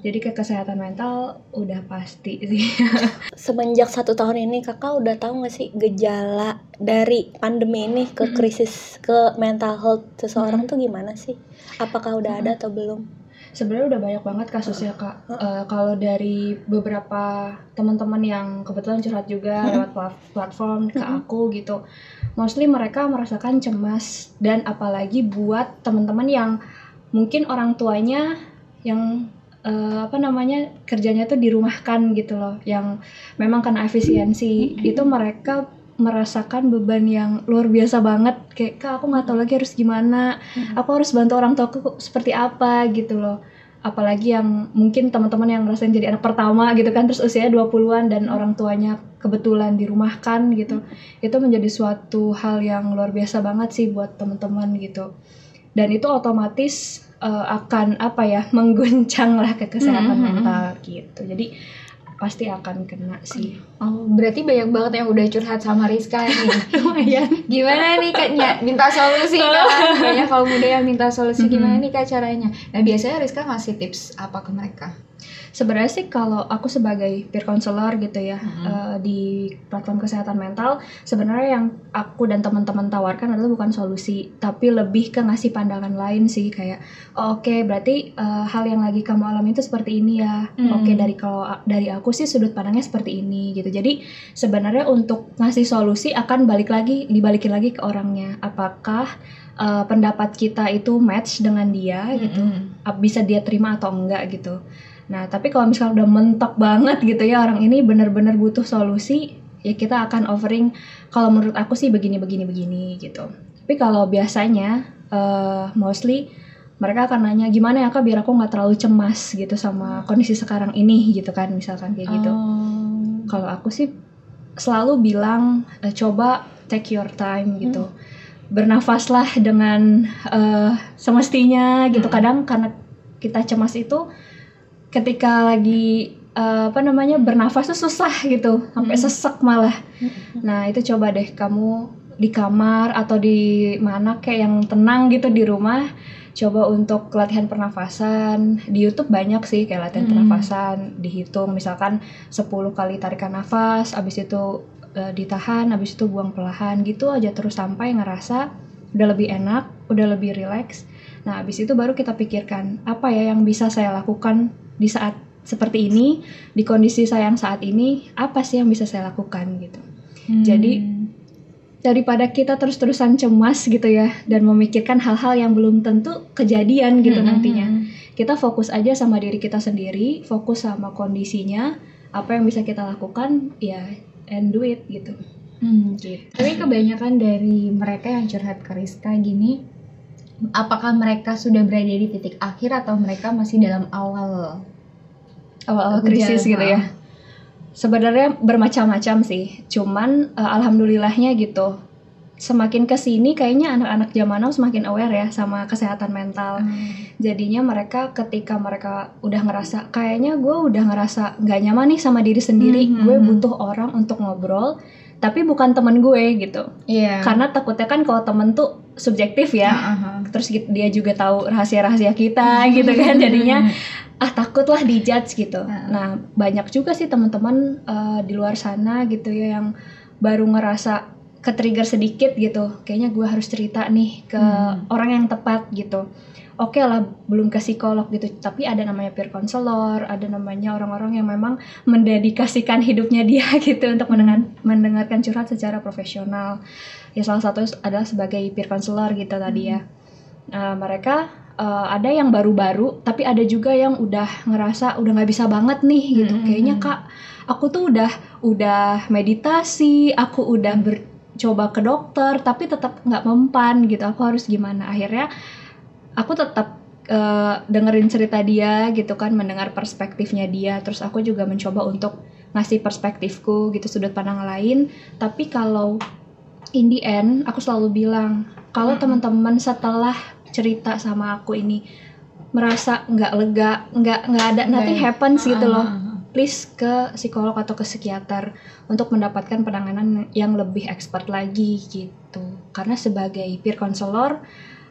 jadi 0.00 0.18
ke 0.18 0.30
kesehatan 0.32 0.80
mental 0.80 1.44
udah 1.52 1.84
pasti 1.84 2.40
sih. 2.40 2.72
Semenjak 3.36 3.92
satu 3.92 4.16
tahun 4.16 4.48
ini 4.48 4.64
kakak 4.64 4.96
udah 4.96 5.14
tahu 5.20 5.44
gak 5.44 5.52
sih 5.52 5.68
gejala 5.76 6.60
dari 6.80 7.28
pandemi 7.36 7.84
ini 7.84 8.08
ke 8.08 8.32
krisis 8.32 8.96
ke 9.04 9.36
mental 9.36 9.76
health 9.76 10.04
seseorang 10.16 10.64
hmm. 10.64 10.70
tuh 10.72 10.76
gimana 10.80 11.12
sih? 11.14 11.36
Apakah 11.76 12.16
udah 12.16 12.40
ada 12.40 12.56
atau 12.56 12.72
belum? 12.72 13.04
Sebenarnya 13.50 13.96
udah 13.96 14.00
banyak 14.00 14.22
banget 14.22 14.46
kasusnya 14.54 14.94
kak. 14.94 15.26
Uh, 15.26 15.66
kalau 15.66 15.98
dari 15.98 16.54
beberapa 16.54 17.56
teman-teman 17.74 18.22
yang 18.22 18.46
kebetulan 18.62 19.02
curhat 19.02 19.26
juga 19.26 19.66
hmm. 19.66 19.70
lewat 19.74 19.90
platform 20.32 20.88
ke 20.88 21.02
hmm. 21.02 21.16
aku 21.20 21.50
gitu, 21.52 21.82
mostly 22.38 22.64
mereka 22.70 23.04
merasakan 23.10 23.58
cemas 23.58 24.32
dan 24.38 24.62
apalagi 24.64 25.26
buat 25.26 25.82
teman-teman 25.82 26.28
yang 26.30 26.50
mungkin 27.10 27.44
orang 27.50 27.74
tuanya 27.74 28.38
yang 28.86 29.26
uh, 29.64 30.08
apa 30.08 30.16
namanya 30.16 30.72
kerjanya 30.88 31.28
tuh 31.28 31.36
dirumahkan 31.36 32.16
gitu 32.16 32.36
loh. 32.36 32.56
Yang 32.64 33.00
memang 33.36 33.60
karena 33.64 33.84
efisiensi. 33.84 34.76
Itu 34.80 35.04
mereka 35.04 35.68
merasakan 36.00 36.72
beban 36.72 37.04
yang 37.04 37.44
luar 37.44 37.68
biasa 37.68 38.00
banget. 38.00 38.36
Kayak 38.56 38.74
kak 38.80 38.92
aku 39.00 39.04
nggak 39.12 39.24
tahu 39.28 39.36
lagi 39.36 39.52
harus 39.60 39.72
gimana. 39.76 40.40
Aku 40.74 40.96
harus 40.96 41.12
bantu 41.12 41.36
orang 41.36 41.52
tua 41.52 41.68
aku 41.68 42.00
seperti 42.00 42.32
apa 42.32 42.88
gitu 42.88 43.20
loh. 43.20 43.44
Apalagi 43.80 44.36
yang 44.36 44.68
mungkin 44.76 45.08
teman-teman 45.08 45.48
yang 45.48 45.62
ngerasain 45.64 45.92
jadi 45.92 46.12
anak 46.12 46.20
pertama 46.20 46.68
gitu 46.76 46.92
kan 46.92 47.08
terus 47.08 47.20
usianya 47.24 47.48
20-an 47.56 48.12
dan 48.12 48.28
orang 48.28 48.52
tuanya 48.52 49.00
kebetulan 49.20 49.76
dirumahkan 49.76 50.52
gitu. 50.56 50.84
Itu 51.20 51.36
menjadi 51.40 51.68
suatu 51.68 52.32
hal 52.36 52.60
yang 52.64 52.92
luar 52.92 53.12
biasa 53.12 53.40
banget 53.40 53.72
sih 53.72 53.86
buat 53.88 54.16
teman-teman 54.20 54.76
gitu. 54.80 55.16
Dan 55.72 55.92
itu 55.96 56.08
otomatis 56.10 57.04
uh, 57.20 57.44
akan 57.62 58.00
apa 58.00 58.22
ya 58.26 58.42
mengguncang 58.50 59.38
lah 59.38 59.54
ke 59.54 59.68
kesehatan 59.68 60.16
mm 60.16 60.20
-hmm. 60.20 60.34
mental 60.40 60.64
gitu 60.82 61.20
jadi 61.24 61.46
pasti 62.20 62.52
akan 62.52 62.84
kena 62.84 63.16
sih. 63.24 63.56
Oh, 63.80 64.04
berarti 64.12 64.44
banyak 64.44 64.68
banget 64.68 64.92
yang 65.00 65.08
udah 65.08 65.24
curhat 65.32 65.64
sama 65.64 65.88
Rizka 65.88 66.20
nih. 66.20 66.36
gimana 67.48 67.96
nih 67.96 68.12
kak? 68.12 68.60
Minta 68.60 68.92
solusi 68.92 69.40
kan? 69.40 69.96
Banyak 69.96 70.28
kalau 70.28 70.44
muda 70.44 70.68
yang 70.68 70.84
minta 70.84 71.08
solusi 71.08 71.48
gimana 71.48 71.80
nih 71.80 71.88
kak 71.88 72.04
caranya? 72.04 72.52
Nah 72.76 72.84
biasanya 72.84 73.24
Rizka 73.24 73.48
ngasih 73.48 73.80
tips 73.80 74.20
apa 74.20 74.44
ke 74.44 74.52
mereka? 74.52 74.92
Sebenarnya 75.50 75.90
sih 75.90 76.06
kalau 76.06 76.46
aku 76.46 76.70
sebagai 76.70 77.26
peer 77.28 77.42
counselor 77.42 77.98
gitu 77.98 78.22
ya 78.22 78.38
mm-hmm. 78.38 78.64
uh, 78.66 78.96
di 79.02 79.50
platform 79.66 79.98
kesehatan 79.98 80.38
mental 80.38 80.78
sebenarnya 81.02 81.58
yang 81.58 81.64
aku 81.90 82.30
dan 82.30 82.40
teman-teman 82.40 82.86
tawarkan 82.86 83.34
adalah 83.34 83.50
bukan 83.50 83.70
solusi 83.74 84.30
tapi 84.38 84.70
lebih 84.70 85.10
ke 85.10 85.20
ngasih 85.20 85.50
pandangan 85.50 85.92
lain 85.94 86.30
sih 86.30 86.48
kayak 86.48 86.82
oh, 87.18 87.38
oke 87.38 87.46
okay, 87.46 87.66
berarti 87.66 88.14
uh, 88.14 88.46
hal 88.46 88.66
yang 88.66 88.82
lagi 88.82 89.02
kamu 89.02 89.26
alami 89.26 89.52
itu 89.52 89.62
seperti 89.62 89.98
ini 89.98 90.22
ya 90.22 90.46
mm-hmm. 90.46 90.70
oke 90.70 90.82
okay, 90.86 90.94
dari 90.94 91.14
kalau 91.18 91.44
dari 91.66 91.90
aku 91.90 92.14
sih 92.14 92.30
sudut 92.30 92.54
pandangnya 92.54 92.86
seperti 92.86 93.18
ini 93.18 93.52
gitu 93.58 93.68
jadi 93.68 94.02
sebenarnya 94.32 94.86
untuk 94.86 95.34
ngasih 95.36 95.66
solusi 95.66 96.14
akan 96.14 96.46
balik 96.46 96.70
lagi 96.70 97.10
dibalikin 97.10 97.50
lagi 97.50 97.74
ke 97.74 97.82
orangnya 97.82 98.38
apakah 98.38 99.10
uh, 99.58 99.84
pendapat 99.84 100.30
kita 100.38 100.70
itu 100.70 100.96
match 101.02 101.42
dengan 101.42 101.68
dia 101.74 102.06
gitu 102.14 102.40
mm-hmm. 102.40 102.96
bisa 103.02 103.20
dia 103.26 103.42
terima 103.42 103.74
atau 103.76 103.90
enggak 103.90 104.30
gitu 104.30 104.62
Nah, 105.10 105.26
tapi 105.26 105.50
kalau 105.50 105.66
misalnya 105.66 106.00
udah 106.00 106.08
mentok 106.08 106.54
banget 106.54 107.02
gitu 107.02 107.26
ya 107.26 107.42
orang 107.42 107.58
ini 107.58 107.82
benar-benar 107.82 108.38
butuh 108.38 108.62
solusi, 108.62 109.34
ya 109.66 109.74
kita 109.74 110.06
akan 110.06 110.30
offering 110.30 110.70
kalau 111.10 111.34
menurut 111.34 111.58
aku 111.58 111.74
sih 111.74 111.90
begini 111.90 112.22
begini 112.22 112.46
begini 112.46 112.94
gitu. 112.96 113.26
Tapi 113.66 113.74
kalau 113.74 114.06
biasanya 114.06 114.86
uh, 115.10 115.74
mostly 115.74 116.30
mereka 116.80 117.10
akan 117.10 117.28
nanya 117.28 117.52
gimana 117.52 117.84
ya 117.84 117.92
kak 117.92 118.06
biar 118.06 118.24
aku 118.24 118.32
nggak 118.32 118.56
terlalu 118.56 118.74
cemas 118.78 119.36
gitu 119.36 119.52
sama 119.52 120.00
kondisi 120.08 120.32
sekarang 120.32 120.72
ini 120.72 121.12
gitu 121.12 121.34
kan 121.34 121.52
misalkan 121.52 121.92
kayak 121.92 122.08
gitu. 122.08 122.32
Oh. 122.32 123.26
Kalau 123.28 123.50
aku 123.50 123.68
sih 123.68 123.92
selalu 124.56 125.12
bilang 125.12 125.68
uh, 125.82 125.92
coba 125.92 126.46
take 126.70 126.94
your 126.94 127.10
time 127.10 127.58
gitu. 127.58 127.90
Hmm. 127.90 127.98
Bernafaslah 128.50 129.26
dengan 129.42 130.06
uh, 130.30 130.78
semestinya 130.94 131.90
gitu. 131.90 132.06
Hmm. 132.06 132.14
Kadang 132.14 132.36
karena 132.46 132.72
kita 133.20 133.44
cemas 133.44 133.76
itu 133.76 134.08
ketika 134.90 135.46
lagi 135.46 136.18
uh, 136.34 136.70
apa 136.74 136.80
namanya 136.82 137.16
bernafas 137.18 137.70
tuh 137.70 137.78
susah 137.88 138.12
gitu 138.26 138.66
sampai 138.74 138.96
hmm. 138.98 139.02
sesek 139.06 139.38
malah 139.42 139.74
hmm. 140.02 140.42
nah 140.42 140.66
itu 140.66 140.82
coba 140.94 141.14
deh 141.14 141.30
kamu 141.34 141.90
di 142.20 142.28
kamar 142.28 142.92
atau 142.92 143.16
di 143.16 143.74
mana 143.80 144.20
kayak 144.20 144.40
yang 144.44 144.54
tenang 144.68 145.08
gitu 145.08 145.32
di 145.32 145.42
rumah 145.48 145.88
coba 146.36 146.70
untuk 146.70 147.10
latihan 147.16 147.50
pernafasan 147.50 148.62
di 148.70 148.86
YouTube 148.86 149.10
banyak 149.10 149.42
sih 149.48 149.66
kayak 149.66 149.90
latihan 149.90 150.06
hmm. 150.06 150.12
pernafasan 150.14 150.76
dihitung 151.00 151.56
misalkan 151.56 151.98
10 152.30 152.46
kali 152.76 153.00
tarikan 153.00 153.34
nafas 153.34 153.96
abis 153.96 154.26
itu 154.26 154.62
uh, 154.94 155.12
ditahan 155.16 155.72
abis 155.74 155.96
itu 155.98 156.06
buang 156.06 156.30
perlahan 156.36 156.82
gitu 156.86 157.10
aja 157.10 157.34
terus 157.34 157.58
sampai 157.58 157.96
ngerasa 157.96 158.52
udah 158.94 159.06
lebih 159.10 159.30
enak 159.30 159.70
udah 159.90 160.06
lebih 160.14 160.34
rileks 160.34 160.86
nah 161.26 161.44
abis 161.44 161.64
itu 161.64 161.72
baru 161.76 161.92
kita 161.92 162.16
pikirkan 162.16 162.84
apa 162.88 163.12
ya 163.12 163.34
yang 163.34 163.44
bisa 163.44 163.68
saya 163.68 163.92
lakukan 163.92 164.52
di 164.80 164.88
saat 164.88 165.16
seperti 165.44 165.88
ini 165.88 166.24
di 166.52 166.62
kondisi 166.64 167.04
saya 167.04 167.28
yang 167.28 167.40
saat 167.40 167.60
ini 167.64 168.12
apa 168.16 168.44
sih 168.44 168.60
yang 168.60 168.68
bisa 168.68 168.88
saya 168.88 169.12
lakukan 169.12 169.60
gitu 169.60 169.80
hmm. 170.28 170.44
jadi 170.44 170.72
daripada 171.80 172.28
kita 172.28 172.60
terus-terusan 172.60 173.16
cemas 173.16 173.64
gitu 173.64 173.88
ya 173.88 174.12
dan 174.28 174.44
memikirkan 174.44 175.00
hal-hal 175.00 175.32
yang 175.36 175.52
belum 175.56 175.80
tentu 175.80 176.28
kejadian 176.36 177.00
gitu 177.00 177.20
hmm, 177.20 177.28
nantinya. 177.28 177.66
Hmm, 177.66 177.80
hmm. 177.88 178.14
Kita 178.16 178.36
fokus 178.36 178.68
aja 178.68 178.92
sama 178.92 179.16
diri 179.16 179.40
kita 179.40 179.56
sendiri, 179.64 180.20
fokus 180.28 180.68
sama 180.68 180.92
kondisinya, 180.92 181.80
apa 182.12 182.36
yang 182.36 182.44
bisa 182.44 182.60
kita 182.60 182.84
lakukan 182.84 183.56
ya 183.64 183.80
and 184.28 184.52
do 184.52 184.60
it 184.60 184.84
gitu. 184.92 185.16
Hmm, 185.60 185.96
gitu. 185.96 186.28
Tapi 186.36 186.60
kebanyakan 186.60 187.16
dari 187.16 187.72
mereka 187.72 188.12
yang 188.12 188.28
curhat 188.28 188.60
ke 188.60 188.72
Rizka 188.76 189.16
gini, 189.16 189.64
apakah 190.56 190.96
mereka 190.96 191.36
sudah 191.36 191.60
berada 191.64 191.92
di 191.92 192.08
titik 192.08 192.40
akhir 192.40 192.84
atau 192.84 192.96
mereka 192.96 193.30
masih 193.30 193.60
dalam 193.60 193.84
awal 193.92 194.64
awal-awal 195.68 196.00
krisis 196.00 196.48
gitu 196.48 196.60
ya? 196.60 196.90
Sebenarnya 197.70 198.34
bermacam-macam 198.40 199.22
sih, 199.22 199.62
cuman 199.70 200.34
uh, 200.34 200.50
alhamdulillahnya 200.58 201.38
gitu. 201.38 201.78
Semakin 202.40 202.88
ke 202.88 202.96
sini 202.96 203.36
kayaknya 203.36 203.76
anak-anak 203.76 204.16
zaman 204.16 204.40
now 204.40 204.48
semakin 204.48 204.88
aware 204.88 205.12
ya 205.12 205.28
sama 205.28 205.68
kesehatan 205.68 206.08
mental. 206.08 206.64
Hmm. 206.64 207.12
Jadinya 207.20 207.60
mereka 207.60 208.16
ketika 208.16 208.56
mereka 208.56 209.12
udah 209.20 209.44
ngerasa 209.44 209.92
kayaknya 209.92 210.40
gue 210.40 210.56
udah 210.72 210.82
ngerasa 210.88 211.36
nggak 211.36 211.60
nyaman 211.68 211.94
nih 211.94 212.00
sama 212.00 212.24
diri 212.24 212.40
sendiri, 212.40 212.88
hmm. 212.88 213.04
gue 213.04 213.16
hmm, 213.16 213.22
hmm. 213.22 213.28
butuh 213.28 213.54
orang 213.60 213.90
untuk 213.92 214.18
ngobrol 214.24 214.80
tapi 215.20 215.44
bukan 215.44 215.76
temen 215.76 216.00
gue 216.00 216.40
gitu. 216.40 216.72
Iya. 216.88 217.04
Yeah. 217.04 217.18
Karena 217.20 217.52
takutnya 217.52 217.84
kan 217.84 218.02
kalau 218.08 218.24
temen 218.24 218.56
tuh 218.56 218.80
subjektif 218.96 219.52
ya. 219.52 219.70
Uh 219.70 219.96
-huh. 219.96 220.16
Terus 220.32 220.48
dia 220.48 220.88
juga 220.88 221.12
tahu 221.12 221.46
rahasia-rahasia 221.46 222.16
kita 222.16 222.64
gitu 222.76 222.92
kan. 222.96 223.20
Jadinya 223.20 223.68
ah 224.24 224.32
takut 224.32 224.64
lah 224.64 224.80
dijudge 224.80 225.36
gitu. 225.36 225.60
Uh. 225.60 225.86
Nah 225.92 226.06
banyak 226.32 226.72
juga 226.72 226.96
sih 226.96 227.06
teman-teman 227.06 227.84
uh, 227.84 228.20
di 228.24 228.32
luar 228.32 228.56
sana 228.56 229.04
gitu 229.04 229.28
ya 229.28 229.60
yang 229.60 229.76
baru 230.20 230.48
ngerasa 230.48 231.19
ke 231.40 231.50
trigger 231.56 231.88
sedikit 231.88 232.36
gitu. 232.36 232.84
Kayaknya 232.84 233.08
gue 233.12 233.26
harus 233.26 233.46
cerita 233.48 233.88
nih 233.88 234.28
ke 234.28 234.40
hmm. 234.40 234.92
orang 234.92 235.10
yang 235.16 235.24
tepat 235.26 235.68
gitu. 235.72 236.08
Oke 236.60 236.76
okay 236.76 236.84
lah 236.84 237.08
belum 237.24 237.48
ke 237.48 237.56
psikolog 237.56 238.12
gitu, 238.12 238.36
tapi 238.36 238.68
ada 238.68 238.84
namanya 238.84 239.16
peer 239.16 239.32
counselor, 239.32 240.04
ada 240.04 240.28
namanya 240.28 240.76
orang-orang 240.76 241.16
yang 241.16 241.24
memang 241.24 241.56
mendedikasikan 241.88 242.84
hidupnya 242.84 243.24
dia 243.24 243.48
gitu 243.64 243.88
untuk 243.88 244.12
mendengar, 244.12 244.44
mendengarkan 244.60 245.24
curhat 245.24 245.48
secara 245.48 245.80
profesional. 245.80 246.60
Ya 247.16 247.24
salah 247.24 247.40
satu 247.40 247.64
adalah 247.80 248.04
sebagai 248.04 248.44
peer 248.52 248.68
counselor 248.68 249.16
gitu 249.16 249.40
tadi 249.40 249.72
ya. 249.72 249.80
Uh, 250.52 250.76
mereka 250.76 251.32
uh, 251.60 251.86
ada 251.92 252.08
yang 252.08 252.32
baru-baru 252.32 253.04
tapi 253.04 253.28
ada 253.28 253.44
juga 253.44 253.76
yang 253.76 254.00
udah 254.00 254.48
ngerasa 254.48 254.96
udah 254.96 255.12
nggak 255.20 255.30
bisa 255.30 255.44
banget 255.46 255.84
nih 255.84 256.04
gitu 256.24 256.34
hmm. 256.34 256.44
kayaknya 256.48 256.74
kak 256.80 257.00
aku 257.44 257.68
tuh 257.68 257.92
udah 257.92 258.10
udah 258.40 259.10
meditasi 259.12 260.16
aku 260.16 260.46
udah 260.56 260.74
ber, 260.80 261.09
coba 261.40 261.72
ke 261.72 261.80
dokter 261.80 262.44
tapi 262.44 262.68
tetap 262.68 263.00
nggak 263.00 263.24
mempan 263.24 263.88
gitu. 263.88 264.04
Aku 264.04 264.20
harus 264.28 264.44
gimana? 264.44 264.92
Akhirnya 264.92 265.32
aku 266.12 266.36
tetap 266.36 266.76
uh, 267.08 267.64
dengerin 267.64 268.12
cerita 268.12 268.44
dia 268.44 268.92
gitu 268.92 269.16
kan 269.16 269.32
mendengar 269.32 269.72
perspektifnya 269.72 270.44
dia. 270.44 270.84
Terus 270.84 271.00
aku 271.00 271.24
juga 271.24 271.48
mencoba 271.48 271.88
untuk 271.88 272.20
ngasih 272.52 272.84
perspektifku 272.84 273.72
gitu 273.72 273.88
sudut 273.88 274.12
pandang 274.12 274.44
lain. 274.44 274.92
Tapi 275.16 275.48
kalau 275.48 275.96
in 276.76 276.92
the 276.92 277.00
end 277.00 277.48
aku 277.48 277.64
selalu 277.64 278.04
bilang 278.04 278.44
kalau 278.76 278.94
hmm. 278.94 279.02
teman-teman 279.02 279.56
setelah 279.56 280.14
cerita 280.50 280.98
sama 281.00 281.40
aku 281.40 281.56
ini 281.56 281.86
merasa 282.50 283.06
nggak 283.06 283.32
lega 283.38 283.70
nggak 283.94 284.20
nggak 284.26 284.46
ada 284.54 284.62
nothing 284.66 284.98
happens 284.98 285.46
gitu 285.46 285.70
loh 285.70 286.09
please 286.30 286.70
ke 286.74 287.14
psikolog 287.14 287.54
atau 287.58 287.74
ke 287.74 287.84
psikiater 287.84 288.54
untuk 288.86 289.10
mendapatkan 289.14 289.62
penanganan 289.62 290.30
yang 290.34 290.54
lebih 290.54 290.86
expert 290.86 291.26
lagi 291.26 291.78
gitu. 291.90 292.42
Karena 292.70 292.94
sebagai 292.94 293.46
peer 293.62 293.76
counselor 293.78 294.42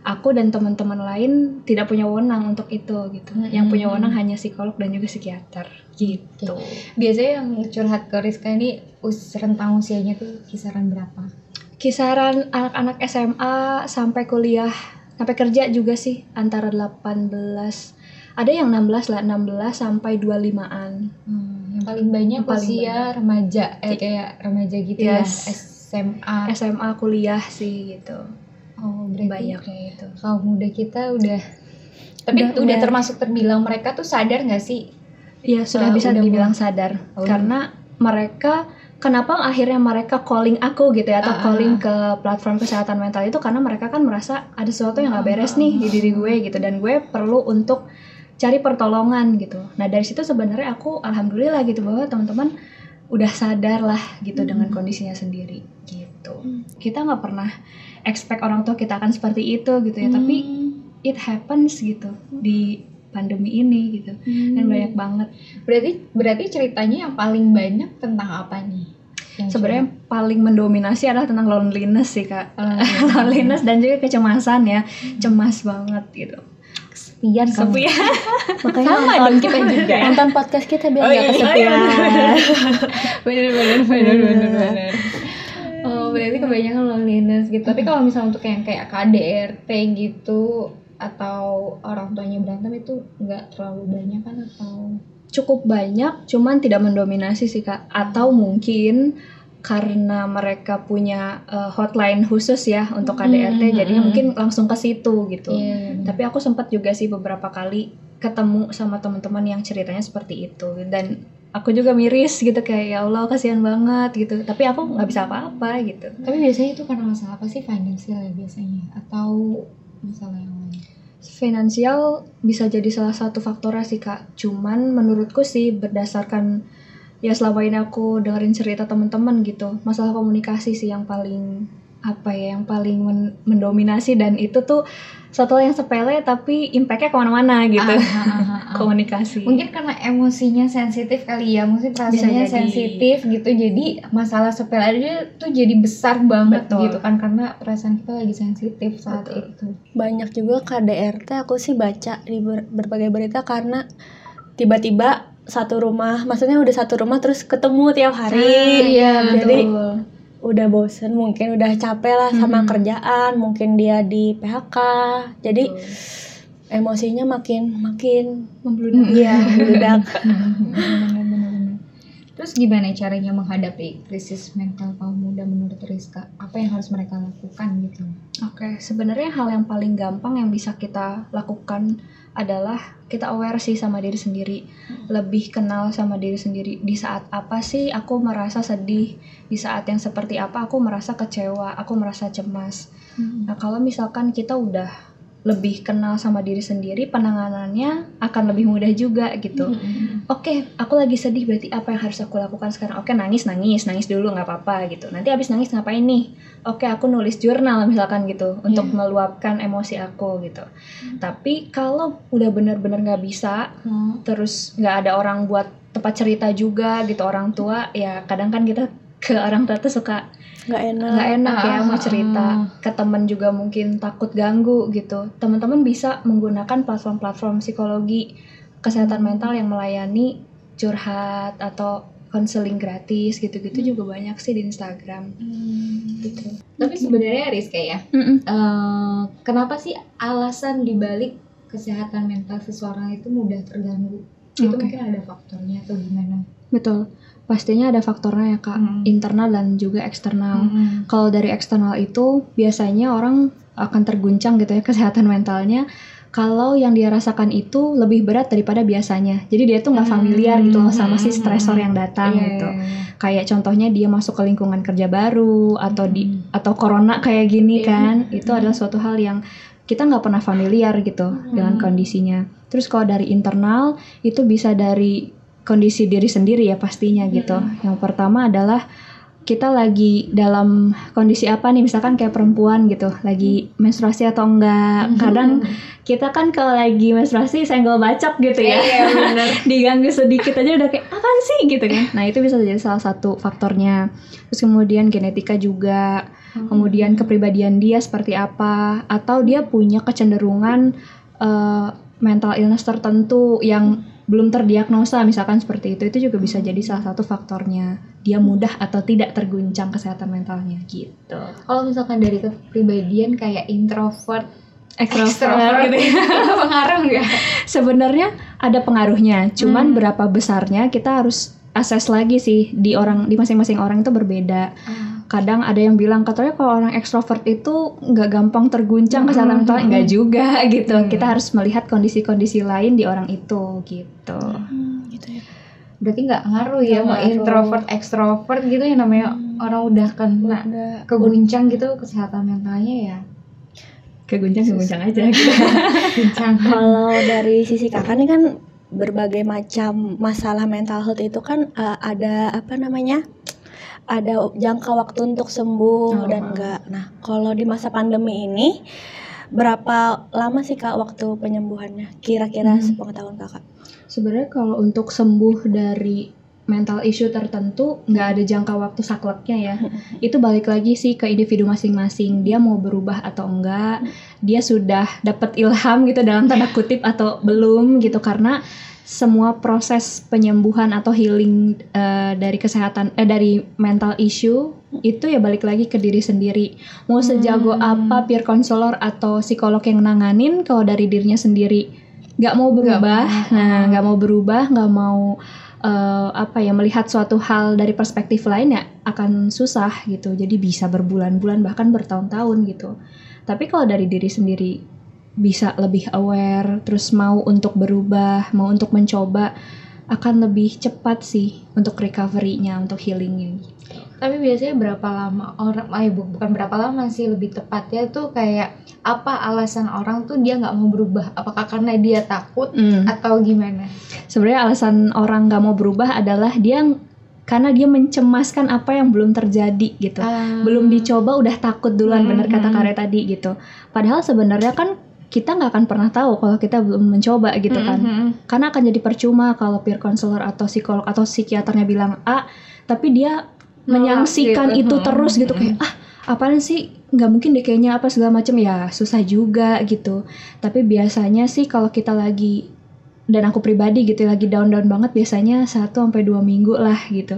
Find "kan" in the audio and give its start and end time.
43.89-44.05, 94.23-94.35, 147.03-147.19, 218.51-218.67, 267.89-268.15, 286.29-286.53, 291.85-292.03, 348.29-348.41, 351.45-351.69, 434.77-435.01, 437.77-438.01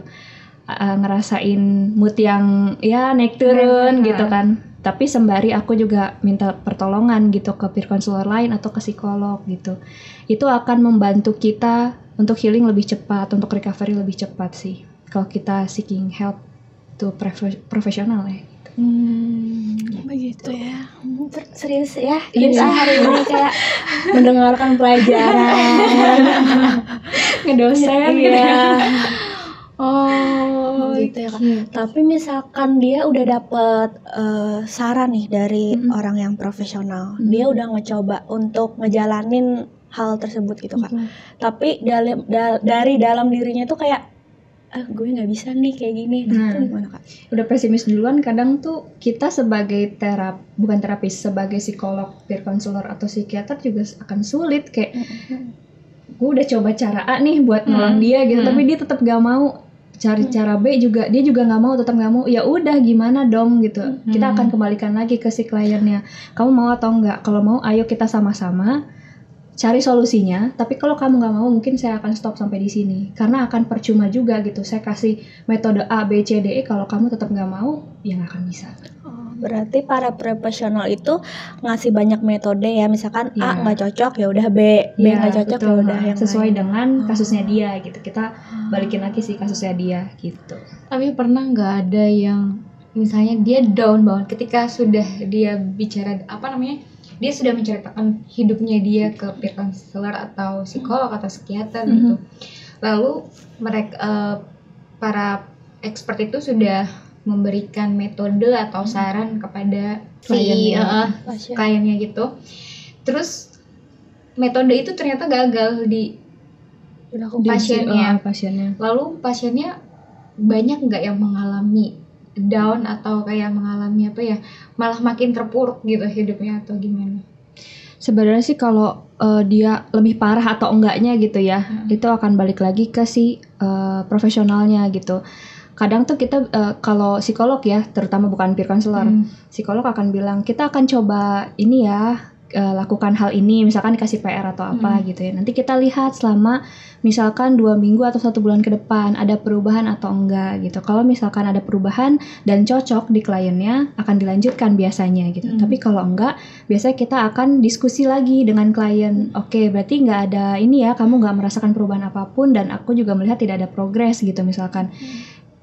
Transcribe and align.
Uh, 0.72 0.96
ngerasain 1.04 1.92
mood 2.00 2.16
yang 2.16 2.78
ya 2.80 3.12
naik 3.12 3.36
turun 3.36 4.00
Naik, 4.00 4.14
gitu 4.14 4.24
kan 4.32 4.62
tapi 4.82 5.06
sembari 5.06 5.54
aku 5.54 5.74
juga 5.74 6.18
minta 6.22 6.52
pertolongan 6.52 7.30
gitu 7.30 7.54
ke 7.54 7.70
peer 7.70 7.86
counselor 7.86 8.26
lain 8.26 8.50
atau 8.52 8.70
ke 8.70 8.82
psikolog 8.82 9.42
gitu 9.46 9.78
itu 10.26 10.44
akan 10.44 10.82
membantu 10.82 11.34
kita 11.34 11.94
untuk 12.18 12.36
healing 12.36 12.66
lebih 12.66 12.86
cepat 12.88 13.30
untuk 13.32 13.50
recovery 13.52 13.94
lebih 13.94 14.18
cepat 14.18 14.52
sih 14.52 14.82
kalau 15.08 15.26
kita 15.26 15.66
seeking 15.66 16.10
help 16.10 16.42
to 16.96 17.14
profe- 17.14 17.62
profesional 17.66 18.26
ya 18.26 18.42
Hmm, 18.72 19.76
begitu 20.08 20.48
ya. 20.48 20.88
Ter- 21.28 21.52
Serius 21.52 22.00
ya, 22.00 22.24
Iya. 22.32 22.56
kita 22.56 22.64
hari 22.64 23.04
ini 23.04 23.20
kayak 23.28 23.52
mendengarkan 24.16 24.80
pelajaran. 24.80 25.76
ngedosen 27.46 28.00
gitu 28.16 28.32
Iya. 28.32 28.48
ya 28.48 28.80
gitu 31.04 31.20
ya 31.20 31.30
kan. 31.30 31.42
Tapi 31.68 32.00
misalkan 32.02 32.70
dia 32.78 33.00
udah 33.04 33.24
dapet 33.30 33.90
eh, 34.12 34.60
saran 34.66 35.10
nih 35.10 35.26
dari 35.28 35.66
Mm-mm. 35.74 35.90
orang 35.90 36.16
yang 36.16 36.34
profesional, 36.36 37.16
Mm. 37.16 37.28
dia 37.28 37.46
udah 37.48 37.66
ngecoba 37.70 38.18
untuk 38.28 38.76
ngejalanin 38.76 39.48
hal 39.90 40.16
tersebut 40.16 40.56
gitu 40.60 40.76
kan. 40.78 41.08
Tapi 41.38 41.82
dalam 41.82 42.24
da- 42.26 42.60
dari 42.60 42.96
dalam 42.98 43.28
dirinya 43.28 43.66
tuh 43.66 43.76
kayak, 43.78 44.08
ah 44.72 44.86
gue 44.86 45.04
nggak 45.06 45.28
bisa 45.28 45.52
nih 45.54 45.74
kayak 45.74 45.96
gini. 45.98 46.18
Nah, 46.26 46.48
itu 46.48 46.58
gimana 46.64 46.88
kak? 46.90 47.02
udah 47.28 47.44
pesimis 47.44 47.84
duluan 47.84 48.20
kadang 48.20 48.60
tuh 48.60 48.88
kita 48.98 49.28
sebagai 49.30 49.96
terap 49.96 50.40
bukan 50.56 50.80
terapis 50.80 51.16
sebagai 51.18 51.58
psikolog 51.58 52.16
peer 52.24 52.40
counselor 52.40 52.84
atau 52.86 53.04
psikiater 53.06 53.56
juga 53.58 53.84
akan 54.00 54.20
sulit 54.22 54.68
kayak 54.68 54.96
gue 56.12 56.30
udah 56.30 56.46
coba 56.46 56.70
cara 56.74 57.02
A 57.04 57.18
nih 57.18 57.40
buat 57.40 57.66
nolong 57.66 57.98
Hmm. 57.98 58.04
dia 58.04 58.20
gitu 58.24 58.40
Hmm. 58.40 58.50
tapi 58.50 58.62
dia 58.64 58.78
tetap 58.78 59.00
gak 59.00 59.22
mau 59.22 59.64
cari 60.02 60.26
cara 60.34 60.58
B 60.58 60.82
juga 60.82 61.06
dia 61.14 61.22
juga 61.22 61.46
nggak 61.46 61.62
mau 61.62 61.74
tetap 61.78 61.94
nggak 61.94 62.12
mau. 62.12 62.24
Ya 62.26 62.42
udah 62.42 62.74
gimana 62.82 63.30
dong 63.30 63.62
gitu. 63.62 64.02
Kita 64.10 64.34
Hmm. 64.34 64.36
akan 64.36 64.46
kembalikan 64.50 64.98
lagi 64.98 65.22
ke 65.22 65.30
si 65.30 65.46
kliennya. 65.46 66.02
Kamu 66.34 66.50
mau 66.50 66.74
atau 66.74 66.90
enggak 66.90 67.22
kalau 67.22 67.42
mau 67.46 67.58
ayo 67.62 67.86
kita 67.86 68.10
sama-sama 68.10 68.82
cari 69.54 69.78
solusinya. 69.78 70.58
Tapi 70.58 70.82
kalau 70.82 70.98
kamu 70.98 71.22
nggak 71.22 71.34
mau 71.38 71.46
mungkin 71.54 71.78
saya 71.78 72.02
akan 72.02 72.18
stop 72.18 72.34
sampai 72.34 72.58
di 72.66 72.70
sini. 72.74 73.00
Karena 73.14 73.46
akan 73.46 73.70
percuma 73.70 74.10
juga 74.10 74.42
gitu. 74.42 74.66
Saya 74.66 74.82
kasih 74.82 75.22
metode 75.46 75.86
A 75.86 76.02
B 76.02 76.26
C 76.26 76.42
D 76.42 76.50
E. 76.50 76.66
Kalau 76.66 76.90
kamu 76.90 77.14
tetap 77.14 77.30
nggak 77.30 77.50
mau 77.50 77.86
ya 78.02 78.18
nggak 78.18 78.30
akan 78.34 78.44
bisa 78.50 78.74
berarti 79.42 79.82
para 79.82 80.14
profesional 80.14 80.86
itu 80.86 81.18
ngasih 81.60 81.90
banyak 81.90 82.22
metode 82.22 82.64
ya, 82.64 82.86
misalkan 82.86 83.34
A 83.36 83.52
Iya. 83.52 83.52
nggak 83.60 83.78
cocok 83.82 84.14
ya 84.16 84.28
udah 84.30 84.48
B, 84.48 84.60
B 84.94 85.02
Iya, 85.02 85.14
nggak 85.18 85.34
cocok 85.36 85.60
ya 85.60 85.74
udah 85.76 86.00
yang 86.04 86.16
sesuai 86.16 86.48
lain. 86.48 86.56
dengan 86.56 86.88
Oh. 86.96 87.06
kasusnya 87.10 87.42
dia 87.44 87.70
gitu 87.80 87.98
kita 88.00 88.24
balikin 88.70 89.02
lagi 89.02 89.20
sih 89.20 89.36
kasusnya 89.36 89.74
dia 89.74 90.00
gitu 90.16 90.56
Tapi 90.88 91.12
pernah 91.12 91.42
nggak 91.42 91.72
ada 91.82 92.06
yang 92.06 92.62
misalnya 92.92 93.40
dia 93.40 93.60
down 93.64 94.04
banget 94.04 94.36
ketika 94.36 94.68
sudah 94.68 95.08
dia 95.26 95.58
bicara 95.58 96.22
apa 96.28 96.46
namanya? 96.48 96.84
Dia 97.18 97.32
sudah 97.32 97.54
menceritakan 97.54 98.26
hidupnya 98.28 98.78
dia 98.78 99.06
ke 99.12 99.30
peer 99.38 99.54
counselor 99.54 100.12
atau 100.12 100.62
psikolog 100.64 101.10
atau 101.10 101.26
psikiater 101.26 101.86
Mhm. 101.86 101.94
gitu. 101.94 102.14
Lalu 102.80 103.12
mereka 103.58 103.94
eh, 103.96 104.36
para 104.98 105.46
expert 105.80 106.20
itu 106.20 106.38
sudah 106.38 106.86
memberikan 107.22 107.94
metode 107.94 108.50
atau 108.50 108.82
saran 108.84 109.38
kepada 109.38 110.02
si 110.26 110.34
Kliennya. 110.34 110.82
eh, 110.82 111.10
Pasien. 111.26 111.54
kliennya 111.54 111.96
gitu. 112.02 112.34
Terus 113.06 113.58
metode 114.38 114.74
itu 114.74 114.92
ternyata 114.98 115.30
gagal 115.30 115.86
di. 115.86 116.18
Pasiennya. 117.44 118.18
Oh, 118.18 118.24
pasiennya 118.24 118.68
Lalu 118.80 119.04
pasiennya 119.20 119.84
banyak 120.40 120.88
nggak 120.88 121.04
yang 121.04 121.20
mengalami 121.20 122.00
down 122.32 122.88
atau 122.88 123.28
kayak 123.28 123.52
mengalami 123.52 124.08
apa 124.08 124.22
ya 124.24 124.38
malah 124.80 125.04
makin 125.04 125.36
terpuruk 125.36 125.84
gitu 125.84 126.08
hidupnya 126.08 126.64
atau 126.64 126.80
gimana? 126.80 127.20
Sebenarnya 128.00 128.42
sih 128.42 128.56
kalau 128.56 129.12
eh, 129.20 129.44
dia 129.46 129.86
lebih 129.92 130.18
parah 130.18 130.56
atau 130.58 130.72
enggaknya 130.74 131.20
gitu 131.20 131.38
ya, 131.38 131.62
Hmm. 131.62 131.92
itu 131.92 132.08
akan 132.08 132.34
balik 132.40 132.64
lagi 132.64 132.88
ke 132.90 133.04
si 133.04 133.38
eh, 133.62 134.02
profesionalnya 134.08 134.88
gitu. 134.90 135.22
Kadang 135.82 136.06
tuh 136.06 136.14
kita 136.14 136.38
eh, 136.46 136.74
kalau 136.78 137.18
psikolog 137.18 137.58
ya, 137.66 137.82
terutama 137.90 138.30
bukan 138.30 138.54
peer 138.54 138.70
counselor, 138.70 139.02
Hmm. 139.02 139.26
psikolog 139.50 139.82
akan 139.82 140.14
bilang 140.14 140.46
kita 140.46 140.70
akan 140.70 140.86
coba 140.86 141.50
ini 141.58 141.90
ya 141.90 142.22
eh, 142.52 142.74
lakukan 142.76 143.16
hal 143.16 143.32
ini, 143.32 143.64
misalkan 143.64 143.96
dikasih 143.96 144.20
PR 144.20 144.44
atau 144.44 144.68
apa 144.68 145.00
Hmm. 145.00 145.08
gitu 145.08 145.24
ya. 145.24 145.32
Nanti 145.32 145.56
kita 145.56 145.80
lihat 145.80 146.20
selama 146.20 146.60
misalkan 147.00 147.56
dua 147.56 147.80
minggu 147.80 148.04
atau 148.04 148.20
satu 148.20 148.44
bulan 148.44 148.60
ke 148.60 148.68
depan 148.70 149.16
ada 149.16 149.40
perubahan 149.40 149.88
atau 149.88 150.12
enggak 150.12 150.60
gitu. 150.60 150.84
Kalau 150.84 151.02
misalkan 151.02 151.48
ada 151.48 151.64
perubahan 151.64 152.20
dan 152.44 152.68
cocok 152.68 153.08
di 153.08 153.24
kliennya 153.24 153.96
akan 153.96 154.16
dilanjutkan 154.20 154.76
biasanya 154.76 155.32
gitu. 155.32 155.48
Hmm. 155.48 155.64
Tapi 155.64 155.80
kalau 155.80 156.04
enggak 156.04 156.36
biasanya 156.68 156.96
kita 157.00 157.18
akan 157.32 157.64
diskusi 157.64 158.04
lagi 158.04 158.44
dengan 158.44 158.76
klien 158.76 159.32
oke 159.32 159.72
berarti 159.72 160.04
nggak 160.04 160.20
ada 160.30 160.60
ini 160.60 160.84
ya 160.84 160.92
kamu 160.92 161.24
nggak 161.24 161.36
merasakan 161.40 161.72
perubahan 161.72 162.04
apa 162.06 162.28
pun 162.30 162.52
dan 162.52 162.68
aku 162.68 162.92
juga 162.92 163.16
melihat 163.16 163.40
tidak 163.40 163.64
ada 163.64 163.68
progres 163.72 164.20
gitu 164.20 164.44
misalkan 164.44 164.92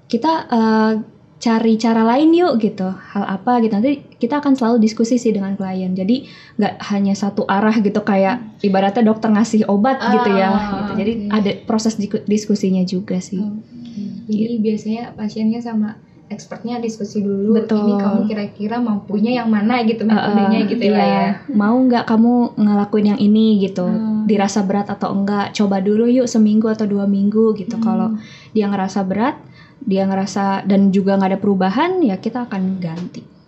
kita 0.09 0.33
eh, 0.49 0.92
cari 1.38 1.79
cara 1.79 2.03
lain 2.03 2.35
yuk 2.35 2.59
gitu 2.59 2.90
hal 2.90 3.23
apa 3.23 3.62
gitu 3.62 3.79
nanti 3.79 4.03
kita 4.18 4.42
akan 4.42 4.59
selalu 4.59 4.83
diskusi 4.83 5.23
sih 5.23 5.31
dengan 5.31 5.55
klien 5.55 5.94
jadi 5.94 6.27
nggak 6.59 6.75
hanya 6.90 7.14
satu 7.14 7.47
arah 7.47 7.79
gitu 7.79 8.03
kayak 8.03 8.42
ibaratnya 8.59 9.07
dokter 9.07 9.31
ngasih 9.31 9.71
obat 9.71 10.03
gitu 10.03 10.35
ya 10.35 10.51
Ah, 10.51 10.59
gitu. 10.59 10.92
jadi 10.99 11.12
oke. 11.14 11.31
ada 11.31 11.51
proses 11.62 11.94
diskusinya 12.27 12.83
juga 12.83 13.23
sih 13.23 13.38
Jadi 14.29 14.61
biasanya 14.61 15.16
pasiennya 15.16 15.57
sama 15.64 15.97
expertnya 16.29 16.77
diskusi 16.85 17.25
dulu. 17.25 17.57
Betul. 17.57 17.88
Ini 17.88 17.94
kamu 17.97 18.21
kira-kira 18.29 18.77
mampunya 18.77 19.40
yang 19.40 19.49
mana 19.49 19.81
gitu 19.88 20.05
metodenya 20.05 20.61
eh, 20.61 20.68
gitu 20.68 20.85
lah 20.92 21.01
iya. 21.01 21.16
ya. 21.16 21.29
Mau 21.57 21.77
nggak 21.81 22.05
kamu 22.05 22.61
ngelakuin 22.61 23.07
yang 23.16 23.21
ini 23.21 23.64
gitu? 23.64 23.88
Hmm. 23.88 24.29
Dirasa 24.29 24.61
berat 24.68 24.92
atau 24.92 25.16
enggak? 25.16 25.57
Coba 25.57 25.81
dulu 25.81 26.05
yuk 26.05 26.29
seminggu 26.29 26.68
atau 26.68 26.85
dua 26.85 27.09
minggu 27.09 27.57
gitu. 27.57 27.81
Hmm. 27.81 27.85
Kalau 27.85 28.09
dia 28.53 28.68
ngerasa 28.68 29.01
berat, 29.09 29.40
dia 29.85 30.07
ngerasa 30.07 30.67
dan 30.67 30.91
juga 30.91 31.19
nggak 31.19 31.31
ada 31.37 31.41
perubahan, 31.41 32.03
ya 32.03 32.19
kita 32.19 32.47
akan 32.47 32.83
ganti 32.83 33.38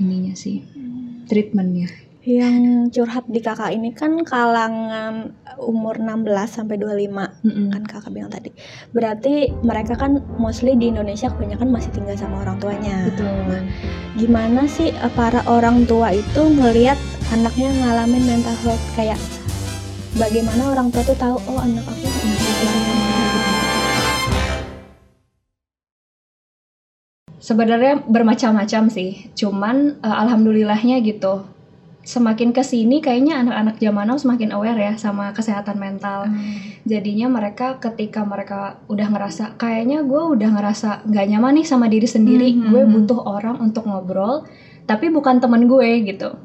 ininya 0.00 0.34
sih 0.36 0.60
treatmentnya. 1.26 1.88
Yang 2.26 2.90
curhat 2.90 3.22
di 3.30 3.38
kakak 3.38 3.70
ini 3.70 3.94
kan 3.94 4.26
kalangan 4.26 5.30
umur 5.62 6.02
16 6.02 6.26
sampai 6.50 6.74
25 6.74 7.46
Mm-mm. 7.46 7.70
kan 7.70 7.82
kakak 7.86 8.10
bilang 8.10 8.34
tadi. 8.34 8.50
Berarti 8.90 9.54
mereka 9.62 9.94
kan 9.94 10.18
mostly 10.34 10.74
di 10.74 10.90
Indonesia 10.90 11.30
kebanyakan 11.30 11.70
masih 11.70 11.94
tinggal 11.94 12.18
sama 12.18 12.42
orang 12.42 12.58
tuanya. 12.58 13.06
Betul. 13.06 13.70
Gimana 14.18 14.66
sih 14.66 14.90
eh, 14.90 15.12
para 15.14 15.46
orang 15.46 15.86
tua 15.86 16.10
itu 16.10 16.42
ngelihat 16.50 16.98
anaknya 17.30 17.70
ngalamin 17.70 18.26
mental 18.26 18.58
health 18.66 18.82
kayak 18.98 19.18
bagaimana 20.18 20.74
orang 20.74 20.90
tua 20.90 21.06
tuh 21.06 21.18
tahu 21.18 21.36
oh 21.46 21.62
anak 21.62 21.86
aku 21.86 22.06
Sebenarnya 27.38 28.00
bermacam-macam 28.02 28.88
sih. 28.88 29.28
Cuman 29.32 30.00
eh, 30.00 30.16
alhamdulillahnya 30.16 31.00
gitu. 31.00 31.44
Semakin 32.06 32.54
ke 32.54 32.62
sini 32.62 33.02
kayaknya 33.02 33.42
anak-anak 33.42 33.82
zaman 33.82 34.06
now 34.06 34.14
semakin 34.14 34.54
aware 34.54 34.78
ya 34.78 34.94
sama 34.94 35.34
kesehatan 35.34 35.74
mental. 35.76 36.30
jadinya 36.86 37.26
mereka 37.26 37.82
ketika 37.82 38.22
mereka 38.22 38.78
udah 38.86 39.10
ngerasa 39.10 39.58
kayaknya 39.58 40.06
gue 40.06 40.22
udah 40.38 40.54
ngerasa 40.54 41.02
nggak 41.02 41.26
nyaman 41.26 41.58
nih 41.58 41.66
sama 41.66 41.90
diri 41.90 42.06
sendiri 42.06 42.54
Mhm. 42.54 42.70
gue 42.70 42.82
butuh 42.86 43.26
orang 43.26 43.58
untuk 43.58 43.90
ngobrol 43.90 44.46
tapi 44.86 45.10
bukan 45.10 45.42
temen 45.42 45.66
gue 45.66 46.06
gitu 46.06 46.38